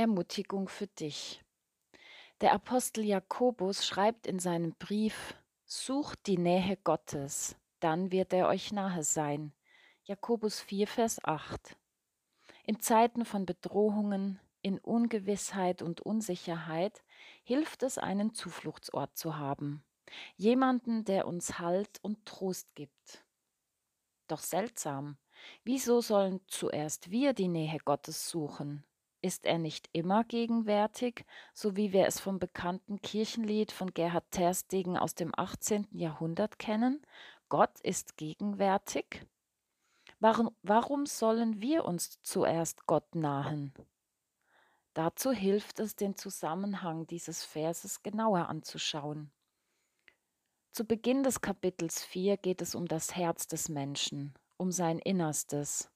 Ermutigung 0.00 0.70
für 0.70 0.86
dich. 0.86 1.44
Der 2.40 2.54
Apostel 2.54 3.04
Jakobus 3.04 3.84
schreibt 3.86 4.26
in 4.26 4.38
seinem 4.38 4.72
Brief, 4.76 5.36
Sucht 5.66 6.26
die 6.26 6.38
Nähe 6.38 6.78
Gottes, 6.84 7.54
dann 7.80 8.10
wird 8.10 8.32
er 8.32 8.48
euch 8.48 8.72
nahe 8.72 9.04
sein. 9.04 9.52
Jakobus 10.04 10.58
4, 10.58 10.86
Vers 10.86 11.22
8. 11.22 11.76
In 12.64 12.80
Zeiten 12.80 13.26
von 13.26 13.44
Bedrohungen, 13.44 14.40
in 14.62 14.78
Ungewissheit 14.78 15.82
und 15.82 16.00
Unsicherheit 16.00 17.04
hilft 17.44 17.82
es, 17.82 17.98
einen 17.98 18.32
Zufluchtsort 18.32 19.18
zu 19.18 19.36
haben. 19.36 19.84
Jemanden, 20.34 21.04
der 21.04 21.26
uns 21.26 21.58
Halt 21.58 21.98
und 22.00 22.24
Trost 22.24 22.74
gibt. 22.74 23.22
Doch 24.28 24.40
seltsam, 24.40 25.18
wieso 25.62 26.00
sollen 26.00 26.40
zuerst 26.46 27.10
wir 27.10 27.34
die 27.34 27.48
Nähe 27.48 27.78
Gottes 27.84 28.30
suchen? 28.30 28.82
Ist 29.22 29.44
er 29.44 29.58
nicht 29.58 29.90
immer 29.92 30.24
gegenwärtig, 30.24 31.26
so 31.52 31.76
wie 31.76 31.92
wir 31.92 32.06
es 32.06 32.18
vom 32.20 32.38
bekannten 32.38 33.02
Kirchenlied 33.02 33.70
von 33.70 33.92
Gerhard 33.92 34.30
Terstegen 34.30 34.96
aus 34.96 35.14
dem 35.14 35.32
18. 35.36 35.88
Jahrhundert 35.90 36.58
kennen? 36.58 37.04
Gott 37.50 37.80
ist 37.80 38.16
gegenwärtig? 38.16 39.26
Warum, 40.20 40.50
warum 40.62 41.04
sollen 41.04 41.60
wir 41.60 41.84
uns 41.84 42.22
zuerst 42.22 42.86
Gott 42.86 43.14
nahen? 43.14 43.74
Dazu 44.94 45.32
hilft 45.32 45.80
es, 45.80 45.96
den 45.96 46.16
Zusammenhang 46.16 47.06
dieses 47.06 47.44
Verses 47.44 48.02
genauer 48.02 48.48
anzuschauen. 48.48 49.30
Zu 50.72 50.84
Beginn 50.84 51.22
des 51.22 51.40
Kapitels 51.40 52.02
4 52.04 52.36
geht 52.36 52.62
es 52.62 52.74
um 52.74 52.86
das 52.86 53.16
Herz 53.16 53.46
des 53.46 53.68
Menschen, 53.68 54.34
um 54.56 54.72
sein 54.72 54.98
Innerstes. 54.98 55.90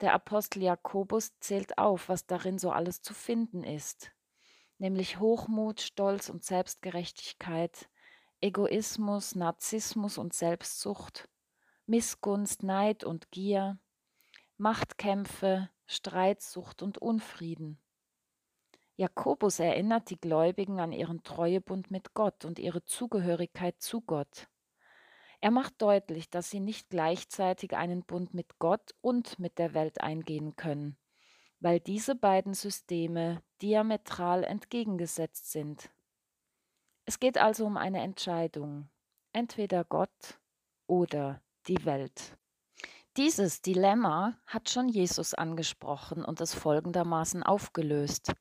Der 0.00 0.14
Apostel 0.14 0.62
Jakobus 0.62 1.38
zählt 1.40 1.76
auf, 1.76 2.08
was 2.08 2.26
darin 2.26 2.58
so 2.58 2.70
alles 2.70 3.02
zu 3.02 3.14
finden 3.14 3.64
ist, 3.64 4.12
nämlich 4.78 5.18
Hochmut, 5.18 5.80
Stolz 5.80 6.28
und 6.28 6.44
Selbstgerechtigkeit, 6.44 7.88
Egoismus, 8.40 9.34
Narzissmus 9.34 10.16
und 10.16 10.34
Selbstsucht, 10.34 11.28
Missgunst, 11.86 12.62
Neid 12.62 13.02
und 13.02 13.32
Gier, 13.32 13.80
Machtkämpfe, 14.56 15.68
Streitsucht 15.86 16.82
und 16.82 16.98
Unfrieden. 16.98 17.80
Jakobus 18.96 19.58
erinnert 19.58 20.10
die 20.10 20.20
Gläubigen 20.20 20.80
an 20.80 20.92
ihren 20.92 21.22
Treuebund 21.24 21.90
mit 21.90 22.14
Gott 22.14 22.44
und 22.44 22.58
ihre 22.58 22.84
Zugehörigkeit 22.84 23.80
zu 23.80 24.00
Gott. 24.00 24.48
Er 25.40 25.50
macht 25.50 25.80
deutlich, 25.80 26.30
dass 26.30 26.50
sie 26.50 26.60
nicht 26.60 26.90
gleichzeitig 26.90 27.76
einen 27.76 28.04
Bund 28.04 28.34
mit 28.34 28.58
Gott 28.58 28.94
und 29.00 29.38
mit 29.38 29.58
der 29.58 29.72
Welt 29.72 30.00
eingehen 30.00 30.56
können, 30.56 30.96
weil 31.60 31.78
diese 31.78 32.16
beiden 32.16 32.54
Systeme 32.54 33.42
diametral 33.62 34.42
entgegengesetzt 34.42 35.52
sind. 35.52 35.90
Es 37.04 37.20
geht 37.20 37.38
also 37.38 37.66
um 37.66 37.76
eine 37.76 38.02
Entscheidung, 38.02 38.88
entweder 39.32 39.84
Gott 39.84 40.40
oder 40.86 41.40
die 41.68 41.84
Welt. 41.84 42.36
Dieses 43.16 43.62
Dilemma 43.62 44.38
hat 44.46 44.70
schon 44.70 44.88
Jesus 44.88 45.34
angesprochen 45.34 46.24
und 46.24 46.40
es 46.40 46.54
folgendermaßen 46.54 47.42
aufgelöst. 47.42 48.32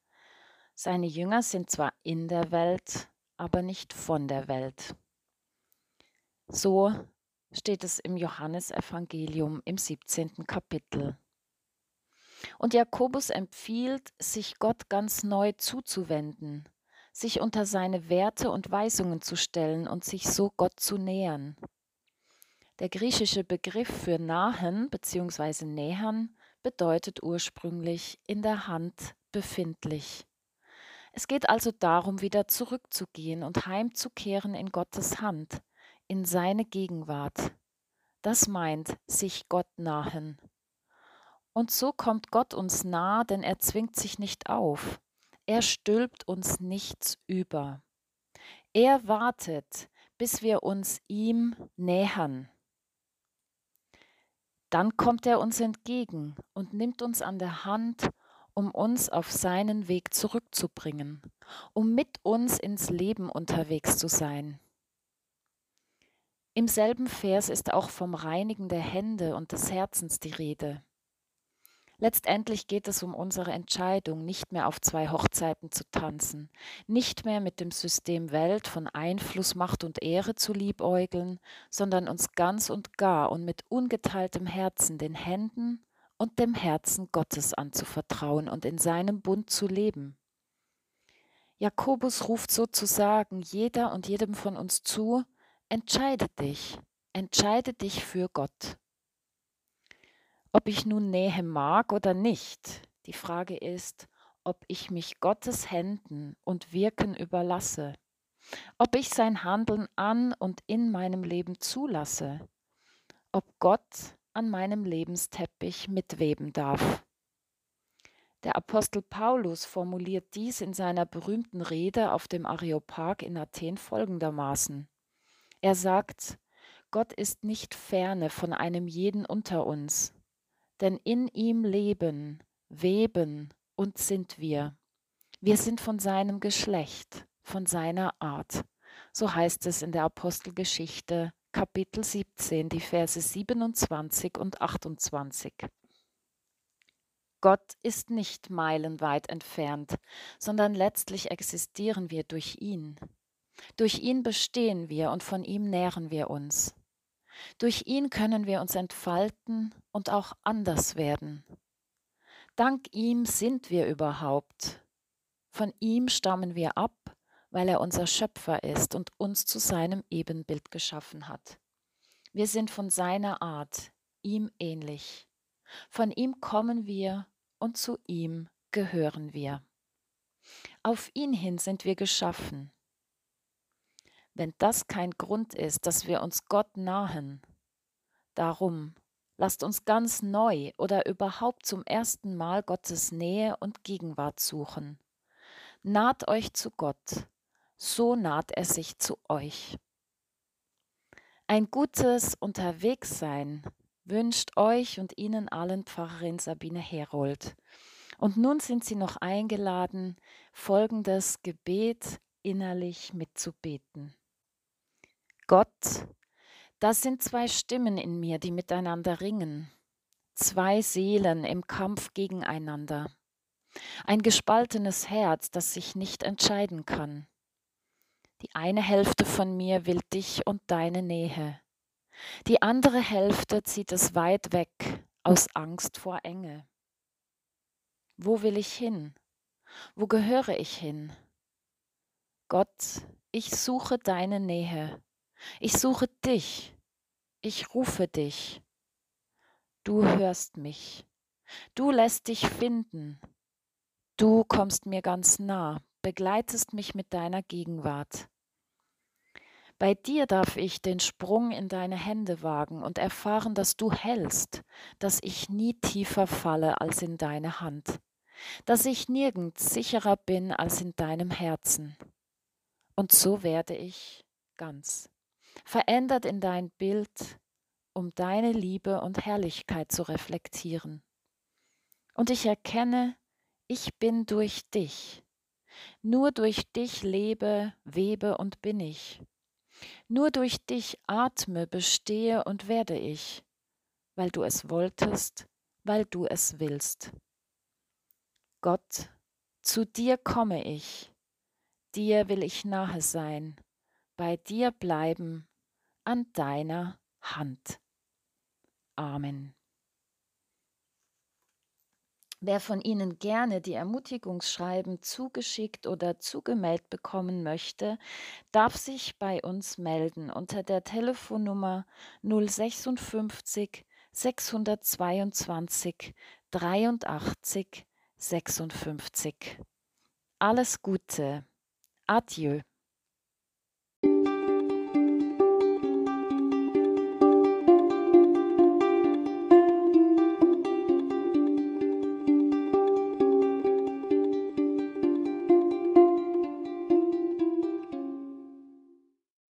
Seine 0.75 1.07
Jünger 1.07 1.41
sind 1.43 1.69
zwar 1.69 1.93
in 2.03 2.27
der 2.27 2.51
Welt, 2.51 3.09
aber 3.37 3.61
nicht 3.61 3.93
von 3.93 4.27
der 4.27 4.47
Welt. 4.47 4.95
So 6.49 6.93
steht 7.51 7.83
es 7.83 7.99
im 7.99 8.15
Johannesevangelium 8.15 9.61
im 9.65 9.77
17. 9.77 10.47
Kapitel. 10.47 11.17
Und 12.57 12.73
Jakobus 12.73 13.29
empfiehlt, 13.29 14.13
sich 14.19 14.57
Gott 14.59 14.89
ganz 14.89 15.23
neu 15.23 15.51
zuzuwenden, 15.53 16.69
sich 17.11 17.41
unter 17.41 17.65
seine 17.65 18.09
Werte 18.09 18.49
und 18.49 18.71
Weisungen 18.71 19.21
zu 19.21 19.35
stellen 19.35 19.87
und 19.87 20.05
sich 20.05 20.29
so 20.29 20.51
Gott 20.55 20.79
zu 20.79 20.97
nähern. 20.97 21.57
Der 22.79 22.89
griechische 22.89 23.43
Begriff 23.43 23.89
für 24.03 24.19
nahen 24.19 24.89
bzw. 24.89 25.65
nähern 25.65 26.37
bedeutet 26.63 27.23
ursprünglich 27.23 28.19
in 28.27 28.41
der 28.41 28.67
Hand 28.67 29.15
befindlich. 29.31 30.25
Es 31.11 31.27
geht 31.27 31.49
also 31.49 31.71
darum, 31.71 32.21
wieder 32.21 32.47
zurückzugehen 32.47 33.43
und 33.43 33.65
heimzukehren 33.65 34.53
in 34.53 34.69
Gottes 34.69 35.19
Hand, 35.19 35.61
in 36.07 36.25
seine 36.25 36.65
Gegenwart. 36.65 37.51
Das 38.21 38.47
meint 38.47 38.97
sich 39.07 39.47
Gott 39.49 39.67
nahen. 39.77 40.37
Und 41.53 41.71
so 41.71 41.91
kommt 41.91 42.31
Gott 42.31 42.53
uns 42.53 42.83
nah, 42.83 43.23
denn 43.23 43.43
er 43.43 43.59
zwingt 43.59 43.95
sich 43.95 44.19
nicht 44.19 44.49
auf. 44.49 44.99
Er 45.45 45.61
stülpt 45.61 46.27
uns 46.27 46.59
nichts 46.59 47.17
über. 47.25 47.81
Er 48.73 49.07
wartet, 49.07 49.89
bis 50.17 50.41
wir 50.41 50.63
uns 50.63 51.01
ihm 51.07 51.55
nähern. 51.77 52.49
Dann 54.69 54.97
kommt 54.97 55.25
er 55.25 55.39
uns 55.39 55.59
entgegen 55.61 56.35
und 56.53 56.73
nimmt 56.73 57.01
uns 57.01 57.21
an 57.21 57.39
der 57.39 57.63
Hand, 57.65 58.09
um 58.53 58.71
uns 58.71 59.09
auf 59.09 59.31
seinen 59.31 59.87
Weg 59.87 60.13
zurückzubringen, 60.13 61.21
um 61.73 61.95
mit 61.95 62.19
uns 62.23 62.59
ins 62.59 62.89
Leben 62.89 63.29
unterwegs 63.29 63.97
zu 63.97 64.07
sein. 64.07 64.59
Im 66.57 66.67
selben 66.67 67.05
Vers 67.05 67.49
ist 67.49 67.71
auch 67.71 67.91
vom 67.91 68.15
Reinigen 68.15 68.67
der 68.67 68.79
Hände 68.79 69.35
und 69.35 69.51
des 69.51 69.71
Herzens 69.71 70.19
die 70.19 70.31
Rede. 70.31 70.81
Letztendlich 71.99 72.65
geht 72.65 72.87
es 72.87 73.03
um 73.03 73.13
unsere 73.13 73.51
Entscheidung, 73.51 74.25
nicht 74.25 74.51
mehr 74.51 74.67
auf 74.67 74.81
zwei 74.81 75.09
Hochzeiten 75.09 75.69
zu 75.69 75.83
tanzen, 75.91 76.49
nicht 76.87 77.25
mehr 77.25 77.41
mit 77.41 77.59
dem 77.59 77.69
System 77.69 78.31
Welt 78.31 78.67
von 78.67 78.87
Einfluss, 78.87 79.53
Macht 79.53 79.83
und 79.83 80.01
Ehre 80.01 80.33
zu 80.33 80.51
liebäugeln, 80.51 81.39
sondern 81.69 82.07
uns 82.07 82.31
ganz 82.31 82.71
und 82.71 82.97
gar 82.97 83.31
und 83.31 83.45
mit 83.45 83.63
ungeteiltem 83.69 84.47
Herzen 84.47 84.97
den 84.97 85.13
Händen 85.13 85.85
und 86.17 86.39
dem 86.39 86.55
Herzen 86.55 87.09
Gottes 87.11 87.53
anzuvertrauen 87.53 88.49
und 88.49 88.65
in 88.65 88.79
seinem 88.79 89.21
Bund 89.21 89.51
zu 89.51 89.67
leben. 89.67 90.17
Jakobus 91.59 92.27
ruft 92.27 92.49
sozusagen 92.49 93.41
jeder 93.41 93.93
und 93.93 94.07
jedem 94.07 94.33
von 94.33 94.57
uns 94.57 94.81
zu, 94.81 95.23
Entscheide 95.69 96.27
dich, 96.39 96.79
entscheide 97.11 97.73
dich 97.73 98.05
für 98.05 98.29
Gott. 98.29 98.77
Ob 100.53 100.69
ich 100.69 100.85
nun 100.85 101.11
Nähe 101.11 101.43
mag 101.43 101.91
oder 101.91 102.13
nicht, 102.13 102.87
die 103.05 103.11
Frage 103.11 103.57
ist, 103.57 104.07
ob 104.45 104.63
ich 104.69 104.91
mich 104.91 105.19
Gottes 105.19 105.69
Händen 105.69 106.37
und 106.45 106.71
Wirken 106.71 107.13
überlasse, 107.15 107.95
ob 108.77 108.95
ich 108.95 109.09
sein 109.09 109.43
Handeln 109.43 109.89
an 109.97 110.31
und 110.39 110.61
in 110.67 110.89
meinem 110.89 111.25
Leben 111.25 111.59
zulasse, 111.59 112.39
ob 113.33 113.59
Gott 113.59 114.15
an 114.31 114.49
meinem 114.49 114.85
Lebensteppich 114.85 115.89
mitweben 115.89 116.53
darf. 116.53 117.03
Der 118.43 118.55
Apostel 118.55 119.01
Paulus 119.01 119.65
formuliert 119.65 120.33
dies 120.33 120.61
in 120.61 120.73
seiner 120.73 121.05
berühmten 121.05 121.59
Rede 121.59 122.13
auf 122.13 122.29
dem 122.29 122.45
Areopag 122.45 123.21
in 123.21 123.37
Athen 123.37 123.75
folgendermaßen. 123.75 124.87
Er 125.61 125.75
sagt, 125.75 126.37
Gott 126.91 127.13
ist 127.13 127.43
nicht 127.43 127.75
ferne 127.75 128.29
von 128.29 128.53
einem 128.53 128.87
jeden 128.87 129.25
unter 129.25 129.65
uns, 129.65 130.13
denn 130.81 130.99
in 131.03 131.27
ihm 131.27 131.63
leben, 131.63 132.43
weben 132.69 133.53
und 133.75 133.97
sind 133.97 134.39
wir. 134.39 134.75
Wir 135.41 135.57
sind 135.57 135.81
von 135.81 135.99
seinem 135.99 136.39
Geschlecht, 136.39 137.27
von 137.43 137.65
seiner 137.65 138.13
Art. 138.19 138.63
So 139.11 139.33
heißt 139.33 139.65
es 139.67 139.81
in 139.81 139.91
der 139.91 140.03
Apostelgeschichte 140.03 141.31
Kapitel 141.51 142.03
17, 142.03 142.69
die 142.69 142.79
Verse 142.79 143.19
27 143.19 144.37
und 144.37 144.61
28. 144.61 145.53
Gott 147.41 147.73
ist 147.83 148.09
nicht 148.09 148.49
meilenweit 148.49 149.29
entfernt, 149.29 149.95
sondern 150.39 150.73
letztlich 150.73 151.31
existieren 151.31 152.11
wir 152.11 152.23
durch 152.23 152.57
ihn. 152.59 152.99
Durch 153.75 153.99
ihn 153.99 154.23
bestehen 154.23 154.89
wir 154.89 155.11
und 155.11 155.23
von 155.23 155.43
ihm 155.43 155.69
nähren 155.69 156.11
wir 156.11 156.29
uns. 156.29 156.75
Durch 157.57 157.83
ihn 157.85 158.09
können 158.09 158.45
wir 158.45 158.61
uns 158.61 158.75
entfalten 158.75 159.73
und 159.91 160.09
auch 160.09 160.33
anders 160.43 160.95
werden. 160.95 161.43
Dank 162.55 162.87
ihm 162.91 163.25
sind 163.25 163.69
wir 163.69 163.85
überhaupt. 163.85 164.83
Von 165.51 165.73
ihm 165.79 166.07
stammen 166.07 166.55
wir 166.55 166.77
ab, 166.77 166.95
weil 167.51 167.69
er 167.69 167.81
unser 167.81 168.07
Schöpfer 168.07 168.63
ist 168.63 168.95
und 168.95 169.11
uns 169.17 169.45
zu 169.45 169.59
seinem 169.59 170.03
Ebenbild 170.09 170.71
geschaffen 170.71 171.27
hat. 171.27 171.59
Wir 172.33 172.47
sind 172.47 172.69
von 172.69 172.89
seiner 172.89 173.41
Art, 173.41 173.91
ihm 174.21 174.51
ähnlich. 174.59 175.27
Von 175.89 176.11
ihm 176.11 176.39
kommen 176.39 176.85
wir 176.85 177.27
und 177.59 177.77
zu 177.77 177.97
ihm 178.07 178.47
gehören 178.71 179.33
wir. 179.33 179.63
Auf 180.83 181.09
ihn 181.13 181.33
hin 181.33 181.57
sind 181.57 181.85
wir 181.85 181.95
geschaffen. 181.95 182.71
Wenn 184.37 184.53
das 184.59 184.85
kein 184.85 185.09
Grund 185.09 185.55
ist, 185.55 185.87
dass 185.87 186.05
wir 186.05 186.21
uns 186.21 186.45
Gott 186.45 186.77
nahen, 186.77 187.41
darum 188.35 188.93
lasst 189.35 189.63
uns 189.63 189.83
ganz 189.83 190.21
neu 190.21 190.73
oder 190.77 191.07
überhaupt 191.07 191.65
zum 191.65 191.83
ersten 191.85 192.35
Mal 192.35 192.61
Gottes 192.61 193.11
Nähe 193.11 193.57
und 193.57 193.83
Gegenwart 193.83 194.39
suchen. 194.39 194.99
Naht 195.81 196.27
euch 196.27 196.53
zu 196.53 196.69
Gott, 196.69 197.25
so 197.77 198.15
naht 198.15 198.51
er 198.51 198.65
sich 198.65 198.99
zu 198.99 199.17
euch. 199.27 199.79
Ein 201.47 201.71
gutes 201.71 202.35
Unterwegssein 202.35 203.63
wünscht 204.05 204.55
euch 204.55 204.99
und 204.99 205.17
Ihnen 205.17 205.49
allen 205.49 205.83
Pfarrerin 205.83 206.37
Sabine 206.37 206.79
Herold. 206.79 207.55
Und 208.19 208.37
nun 208.37 208.59
sind 208.59 208.85
Sie 208.85 208.95
noch 208.95 209.17
eingeladen, 209.17 210.15
folgendes 210.53 211.41
Gebet 211.41 212.19
innerlich 212.43 213.15
mitzubeten. 213.15 214.13
Gott, 215.47 216.05
das 216.79 217.01
sind 217.01 217.23
zwei 217.23 217.47
Stimmen 217.47 217.97
in 217.97 218.19
mir, 218.19 218.37
die 218.37 218.51
miteinander 218.51 219.21
ringen, 219.21 219.71
zwei 220.33 220.81
Seelen 220.81 221.45
im 221.45 221.65
Kampf 221.65 222.13
gegeneinander, 222.13 223.09
ein 224.03 224.21
gespaltenes 224.21 225.09
Herz, 225.09 225.49
das 225.49 225.73
sich 225.73 225.95
nicht 225.95 226.23
entscheiden 226.23 226.85
kann. 226.85 227.27
Die 228.41 228.53
eine 228.53 228.81
Hälfte 228.81 229.23
von 229.23 229.55
mir 229.55 229.85
will 229.85 230.01
dich 230.13 230.45
und 230.45 230.61
deine 230.67 231.01
Nähe. 231.01 231.61
Die 232.45 232.61
andere 232.61 232.99
Hälfte 232.99 233.63
zieht 233.63 233.93
es 233.93 234.15
weit 234.15 234.51
weg 234.51 235.05
aus 235.23 235.47
Angst 235.55 235.97
vor 235.97 236.19
Enge. 236.23 236.67
Wo 238.17 238.41
will 238.41 238.57
ich 238.57 238.73
hin? 238.73 239.15
Wo 239.95 240.07
gehöre 240.07 240.59
ich 240.59 240.75
hin? 240.75 241.13
Gott, 242.49 243.01
ich 243.31 243.51
suche 243.51 243.97
deine 243.97 244.41
Nähe. 244.41 245.01
Ich 245.59 245.73
suche 245.73 246.07
dich. 246.25 246.75
Ich 247.41 247.73
rufe 247.73 248.07
dich. 248.07 248.61
Du 249.83 250.03
hörst 250.03 250.57
mich. 250.57 251.05
Du 251.75 251.91
lässt 251.91 252.27
dich 252.27 252.47
finden. 252.47 253.19
Du 254.17 254.43
kommst 254.43 254.85
mir 254.85 255.01
ganz 255.01 255.39
nah 255.39 255.81
begleitest 256.07 256.71
mich 256.71 256.95
mit 256.95 257.13
deiner 257.13 257.43
Gegenwart. 257.43 258.29
Bei 259.77 259.93
dir 259.93 260.25
darf 260.25 260.55
ich 260.55 260.81
den 260.81 261.01
Sprung 261.01 261.51
in 261.51 261.67
deine 261.67 261.97
Hände 261.97 262.41
wagen 262.41 262.81
und 262.81 262.97
erfahren, 262.97 263.53
dass 263.53 263.75
du 263.75 263.91
hältst, 263.91 264.63
dass 264.99 265.19
ich 265.21 265.49
nie 265.49 265.73
tiefer 265.73 266.25
falle 266.25 266.79
als 266.79 267.01
in 267.01 267.17
deine 267.17 267.59
Hand, 267.59 267.99
dass 268.63 268.85
ich 268.85 269.09
nirgends 269.09 269.73
sicherer 269.73 270.15
bin 270.15 270.53
als 270.53 270.79
in 270.79 270.95
deinem 270.95 271.29
Herzen. 271.29 271.97
Und 272.95 273.11
so 273.11 273.43
werde 273.43 273.75
ich 273.75 274.25
ganz, 274.55 275.09
verändert 275.65 276.25
in 276.25 276.39
dein 276.39 276.69
Bild, 276.71 277.39
um 277.93 278.13
deine 278.15 278.51
Liebe 278.51 279.01
und 279.01 279.25
Herrlichkeit 279.25 279.91
zu 279.91 280.03
reflektieren. 280.03 281.01
Und 282.13 282.29
ich 282.29 282.45
erkenne, 282.45 283.15
ich 283.67 283.95
bin 283.95 284.25
durch 284.25 284.69
dich, 284.69 285.23
nur 286.01 286.31
durch 286.31 286.71
dich 286.71 287.03
lebe, 287.03 287.73
webe 287.83 288.37
und 288.37 288.61
bin 288.61 288.79
ich. 288.79 289.21
Nur 290.07 290.31
durch 290.31 290.57
dich 290.65 290.99
atme, 291.05 291.67
bestehe 291.67 292.43
und 292.43 292.67
werde 292.67 292.97
ich, 292.97 293.43
weil 294.15 294.31
du 294.31 294.43
es 294.43 294.69
wolltest, 294.69 295.47
weil 295.83 296.05
du 296.05 296.25
es 296.25 296.59
willst. 296.59 297.11
Gott, 298.61 299.09
zu 299.61 299.85
dir 299.85 300.17
komme 300.17 300.63
ich, 300.63 301.11
dir 301.93 302.27
will 302.27 302.43
ich 302.43 302.65
nahe 302.65 303.01
sein, 303.01 303.55
bei 304.17 304.37
dir 304.37 304.71
bleiben, 304.71 305.47
an 306.03 306.25
deiner 306.33 306.99
Hand. 307.21 307.79
Amen. 308.95 309.53
Wer 312.39 312.59
von 312.59 312.81
Ihnen 312.81 313.17
gerne 313.17 313.61
die 313.61 313.73
Ermutigungsschreiben 313.73 315.01
zugeschickt 315.01 315.87
oder 315.87 316.19
zugemeldet 316.19 316.87
bekommen 316.89 317.41
möchte, 317.41 317.97
darf 318.51 318.75
sich 318.75 319.17
bei 319.17 319.41
uns 319.41 319.79
melden 319.79 320.29
unter 320.29 320.61
der 320.61 320.83
Telefonnummer 320.83 321.87
056 322.21 323.85
622 324.11 326.13
83 326.51 327.87
56. 328.17 329.59
Alles 330.37 330.83
Gute. 330.83 331.43
Adieu. 332.05 332.61